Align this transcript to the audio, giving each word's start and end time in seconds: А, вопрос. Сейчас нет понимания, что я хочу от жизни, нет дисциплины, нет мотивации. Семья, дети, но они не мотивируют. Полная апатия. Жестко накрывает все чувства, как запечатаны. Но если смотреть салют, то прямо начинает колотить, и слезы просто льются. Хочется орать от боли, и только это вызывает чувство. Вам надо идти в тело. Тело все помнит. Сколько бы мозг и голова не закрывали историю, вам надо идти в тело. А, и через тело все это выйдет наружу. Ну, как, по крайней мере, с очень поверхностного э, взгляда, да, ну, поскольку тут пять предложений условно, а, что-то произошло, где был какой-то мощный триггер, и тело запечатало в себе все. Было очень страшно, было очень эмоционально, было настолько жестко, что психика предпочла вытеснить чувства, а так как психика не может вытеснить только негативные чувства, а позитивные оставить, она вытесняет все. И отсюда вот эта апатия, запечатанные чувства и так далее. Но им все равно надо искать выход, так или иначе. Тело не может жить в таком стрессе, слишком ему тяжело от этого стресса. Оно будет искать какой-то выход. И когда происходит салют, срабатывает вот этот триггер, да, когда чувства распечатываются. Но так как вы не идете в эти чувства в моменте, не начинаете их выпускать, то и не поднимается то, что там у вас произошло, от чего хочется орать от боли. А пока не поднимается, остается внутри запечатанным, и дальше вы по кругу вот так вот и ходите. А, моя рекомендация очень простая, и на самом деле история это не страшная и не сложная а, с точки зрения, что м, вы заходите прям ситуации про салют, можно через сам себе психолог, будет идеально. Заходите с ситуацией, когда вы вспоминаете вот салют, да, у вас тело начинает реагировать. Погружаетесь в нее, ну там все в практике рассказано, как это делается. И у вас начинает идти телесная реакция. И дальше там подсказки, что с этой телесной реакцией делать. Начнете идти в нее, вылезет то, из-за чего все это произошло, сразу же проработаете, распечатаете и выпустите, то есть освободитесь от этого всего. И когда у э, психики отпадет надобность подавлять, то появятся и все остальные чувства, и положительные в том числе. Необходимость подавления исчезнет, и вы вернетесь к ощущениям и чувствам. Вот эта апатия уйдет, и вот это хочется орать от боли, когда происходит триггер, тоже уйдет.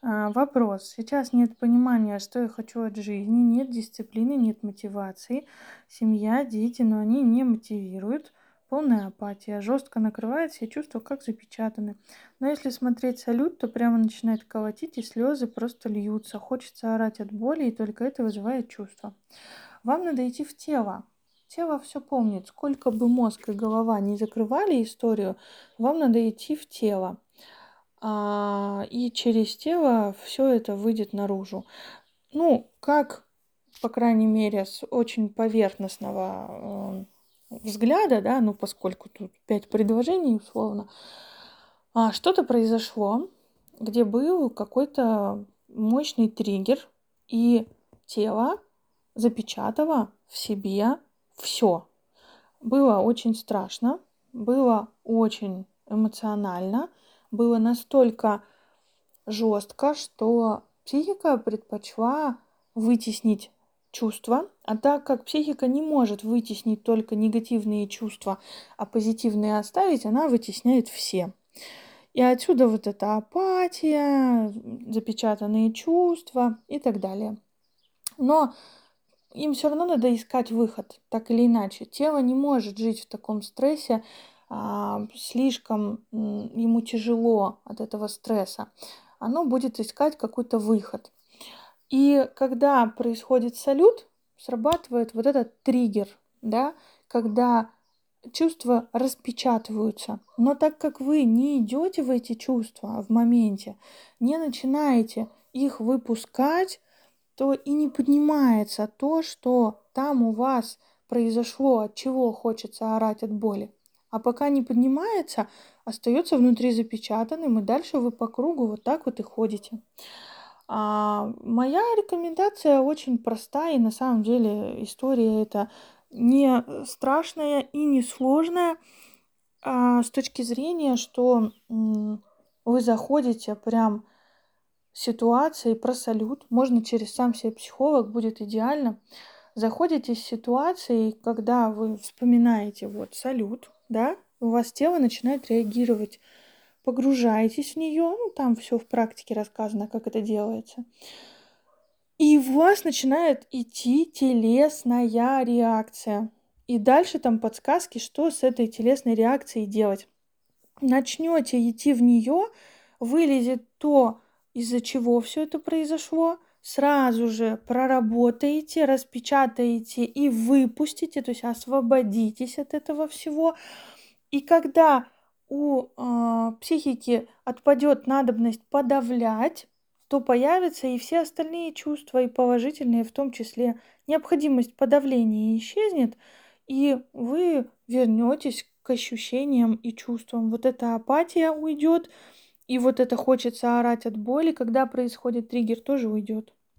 А, 0.00 0.30
вопрос. 0.30 0.92
Сейчас 0.96 1.32
нет 1.32 1.58
понимания, 1.58 2.18
что 2.20 2.42
я 2.42 2.48
хочу 2.48 2.82
от 2.82 2.96
жизни, 2.96 3.40
нет 3.40 3.70
дисциплины, 3.70 4.36
нет 4.36 4.62
мотивации. 4.62 5.46
Семья, 5.88 6.44
дети, 6.44 6.82
но 6.82 7.00
они 7.00 7.22
не 7.22 7.42
мотивируют. 7.44 8.32
Полная 8.68 9.06
апатия. 9.08 9.60
Жестко 9.60 9.98
накрывает 9.98 10.52
все 10.52 10.68
чувства, 10.68 11.00
как 11.00 11.22
запечатаны. 11.22 11.96
Но 12.38 12.48
если 12.48 12.70
смотреть 12.70 13.18
салют, 13.18 13.58
то 13.58 13.66
прямо 13.66 13.98
начинает 13.98 14.44
колотить, 14.44 14.98
и 14.98 15.02
слезы 15.02 15.46
просто 15.46 15.88
льются. 15.88 16.38
Хочется 16.38 16.94
орать 16.94 17.18
от 17.20 17.32
боли, 17.32 17.64
и 17.64 17.72
только 17.72 18.04
это 18.04 18.22
вызывает 18.22 18.68
чувство. 18.68 19.14
Вам 19.82 20.04
надо 20.04 20.28
идти 20.28 20.44
в 20.44 20.56
тело. 20.56 21.04
Тело 21.48 21.78
все 21.80 22.00
помнит. 22.00 22.46
Сколько 22.46 22.90
бы 22.90 23.08
мозг 23.08 23.48
и 23.48 23.52
голова 23.52 23.98
не 24.00 24.16
закрывали 24.16 24.82
историю, 24.82 25.36
вам 25.78 25.98
надо 25.98 26.28
идти 26.28 26.54
в 26.54 26.68
тело. 26.68 27.18
А, 28.00 28.86
и 28.90 29.10
через 29.10 29.56
тело 29.56 30.14
все 30.24 30.46
это 30.46 30.76
выйдет 30.76 31.12
наружу. 31.12 31.66
Ну, 32.32 32.70
как, 32.80 33.26
по 33.80 33.88
крайней 33.88 34.26
мере, 34.26 34.64
с 34.64 34.84
очень 34.90 35.28
поверхностного 35.28 37.06
э, 37.50 37.56
взгляда, 37.62 38.20
да, 38.20 38.40
ну, 38.40 38.54
поскольку 38.54 39.08
тут 39.08 39.32
пять 39.46 39.68
предложений 39.68 40.36
условно, 40.36 40.88
а, 41.94 42.12
что-то 42.12 42.44
произошло, 42.44 43.28
где 43.80 44.04
был 44.04 44.50
какой-то 44.50 45.44
мощный 45.68 46.28
триггер, 46.28 46.88
и 47.26 47.66
тело 48.06 48.60
запечатало 49.14 50.12
в 50.26 50.38
себе 50.38 50.98
все. 51.36 51.88
Было 52.60 52.98
очень 52.98 53.34
страшно, 53.34 54.00
было 54.32 54.88
очень 55.04 55.66
эмоционально, 55.88 56.88
было 57.30 57.58
настолько 57.58 58.42
жестко, 59.26 59.94
что 59.94 60.62
психика 60.84 61.36
предпочла 61.36 62.38
вытеснить 62.74 63.50
чувства, 63.90 64.48
а 64.64 64.76
так 64.76 65.04
как 65.04 65.24
психика 65.24 65.66
не 65.66 65.82
может 65.82 66.22
вытеснить 66.22 66.82
только 66.82 67.16
негативные 67.16 67.88
чувства, 67.88 68.38
а 68.76 68.86
позитивные 68.86 69.58
оставить, 69.58 70.06
она 70.06 70.28
вытесняет 70.28 70.88
все. 70.88 71.32
И 72.14 72.22
отсюда 72.22 72.68
вот 72.68 72.86
эта 72.86 73.16
апатия, 73.16 74.52
запечатанные 74.88 75.72
чувства 75.72 76.58
и 76.66 76.78
так 76.78 77.00
далее. 77.00 77.36
Но 78.16 78.54
им 79.32 79.54
все 79.54 79.68
равно 79.68 79.86
надо 79.86 80.14
искать 80.14 80.50
выход, 80.50 81.00
так 81.10 81.30
или 81.30 81.46
иначе. 81.46 81.84
Тело 81.84 82.18
не 82.18 82.34
может 82.34 82.78
жить 82.78 83.00
в 83.00 83.06
таком 83.06 83.42
стрессе, 83.42 84.02
слишком 85.14 86.04
ему 86.10 86.80
тяжело 86.80 87.60
от 87.64 87.80
этого 87.80 88.06
стресса. 88.06 88.70
Оно 89.18 89.44
будет 89.44 89.80
искать 89.80 90.16
какой-то 90.16 90.58
выход. 90.58 91.12
И 91.90 92.28
когда 92.36 92.86
происходит 92.86 93.56
салют, 93.56 94.06
срабатывает 94.36 95.14
вот 95.14 95.26
этот 95.26 95.62
триггер, 95.62 96.08
да, 96.42 96.74
когда 97.08 97.70
чувства 98.32 98.88
распечатываются. 98.92 100.20
Но 100.36 100.54
так 100.54 100.78
как 100.78 101.00
вы 101.00 101.24
не 101.24 101.58
идете 101.58 102.02
в 102.02 102.10
эти 102.10 102.34
чувства 102.34 103.02
в 103.02 103.10
моменте, 103.10 103.76
не 104.20 104.36
начинаете 104.38 105.28
их 105.52 105.80
выпускать, 105.80 106.80
то 107.34 107.52
и 107.52 107.70
не 107.72 107.88
поднимается 107.88 108.90
то, 108.96 109.22
что 109.22 109.80
там 109.92 110.22
у 110.22 110.32
вас 110.32 110.78
произошло, 111.06 111.80
от 111.80 111.94
чего 111.94 112.32
хочется 112.32 112.96
орать 112.96 113.22
от 113.22 113.32
боли. 113.32 113.72
А 114.10 114.18
пока 114.20 114.48
не 114.48 114.62
поднимается, 114.62 115.48
остается 115.84 116.38
внутри 116.38 116.72
запечатанным, 116.72 117.58
и 117.58 117.62
дальше 117.62 117.98
вы 117.98 118.10
по 118.10 118.26
кругу 118.26 118.66
вот 118.66 118.82
так 118.82 119.04
вот 119.06 119.20
и 119.20 119.22
ходите. 119.22 119.80
А, 120.68 121.32
моя 121.42 121.80
рекомендация 121.96 122.80
очень 122.80 123.18
простая, 123.18 123.76
и 123.76 123.78
на 123.78 123.90
самом 123.90 124.22
деле 124.22 124.82
история 124.82 125.42
это 125.42 125.70
не 126.10 126.64
страшная 126.86 127.60
и 127.60 127.84
не 127.84 128.02
сложная 128.02 128.76
а, 129.62 130.02
с 130.02 130.10
точки 130.10 130.42
зрения, 130.42 130.96
что 130.96 131.52
м, 131.70 132.24
вы 132.64 132.80
заходите 132.80 133.56
прям 133.56 134.04
ситуации 134.92 135.74
про 135.74 135.94
салют, 135.94 136.46
можно 136.50 136.84
через 136.84 137.14
сам 137.14 137.34
себе 137.34 137.52
психолог, 137.52 138.10
будет 138.12 138.40
идеально. 138.42 138.98
Заходите 139.58 140.14
с 140.14 140.20
ситуацией, 140.20 141.18
когда 141.20 141.68
вы 141.68 141.98
вспоминаете 141.98 142.86
вот 142.86 143.16
салют, 143.16 143.72
да, 143.88 144.16
у 144.38 144.50
вас 144.50 144.70
тело 144.70 145.00
начинает 145.00 145.50
реагировать. 145.50 146.20
Погружаетесь 146.84 147.72
в 147.72 147.76
нее, 147.76 148.02
ну 148.04 148.30
там 148.30 148.54
все 148.54 148.78
в 148.78 148.86
практике 148.86 149.34
рассказано, 149.34 149.88
как 149.88 150.06
это 150.06 150.20
делается. 150.20 150.84
И 152.18 152.38
у 152.38 152.52
вас 152.52 152.84
начинает 152.84 153.48
идти 153.50 154.06
телесная 154.06 155.08
реакция. 155.42 156.30
И 156.68 156.78
дальше 156.78 157.18
там 157.18 157.40
подсказки, 157.40 157.98
что 157.98 158.30
с 158.30 158.44
этой 158.44 158.68
телесной 158.68 159.16
реакцией 159.16 159.66
делать. 159.66 160.06
Начнете 160.80 161.68
идти 161.68 161.94
в 161.94 162.00
нее, 162.00 162.46
вылезет 163.00 163.64
то, 163.78 164.20
из-за 164.54 164.80
чего 164.80 165.20
все 165.20 165.42
это 165.42 165.58
произошло, 165.58 166.38
сразу 166.60 167.28
же 167.28 167.56
проработаете, 167.66 168.84
распечатаете 168.84 170.04
и 170.04 170.28
выпустите, 170.28 171.22
то 171.22 171.30
есть 171.30 171.44
освободитесь 171.44 172.58
от 172.58 172.74
этого 172.74 173.08
всего. 173.08 173.56
И 174.30 174.40
когда 174.40 175.06
у 175.48 175.86
э, 175.86 176.52
психики 176.60 177.28
отпадет 177.44 178.06
надобность 178.06 178.62
подавлять, 178.68 179.66
то 180.08 180.20
появятся 180.20 180.86
и 180.86 180.98
все 180.98 181.20
остальные 181.20 181.74
чувства, 181.74 182.22
и 182.22 182.28
положительные 182.28 183.04
в 183.04 183.12
том 183.12 183.30
числе. 183.30 183.78
Необходимость 184.06 184.74
подавления 184.74 185.56
исчезнет, 185.56 186.16
и 186.66 186.98
вы 187.12 187.66
вернетесь 187.86 188.66
к 188.82 188.90
ощущениям 188.90 189.74
и 189.74 189.92
чувствам. 189.92 190.50
Вот 190.50 190.64
эта 190.64 190.94
апатия 190.94 191.50
уйдет, 191.50 192.10
и 192.68 192.78
вот 192.78 193.00
это 193.00 193.16
хочется 193.16 193.80
орать 193.80 194.06
от 194.06 194.16
боли, 194.16 194.52
когда 194.52 194.86
происходит 194.86 195.48
триггер, 195.48 195.80
тоже 195.80 196.08
уйдет. 196.08 196.54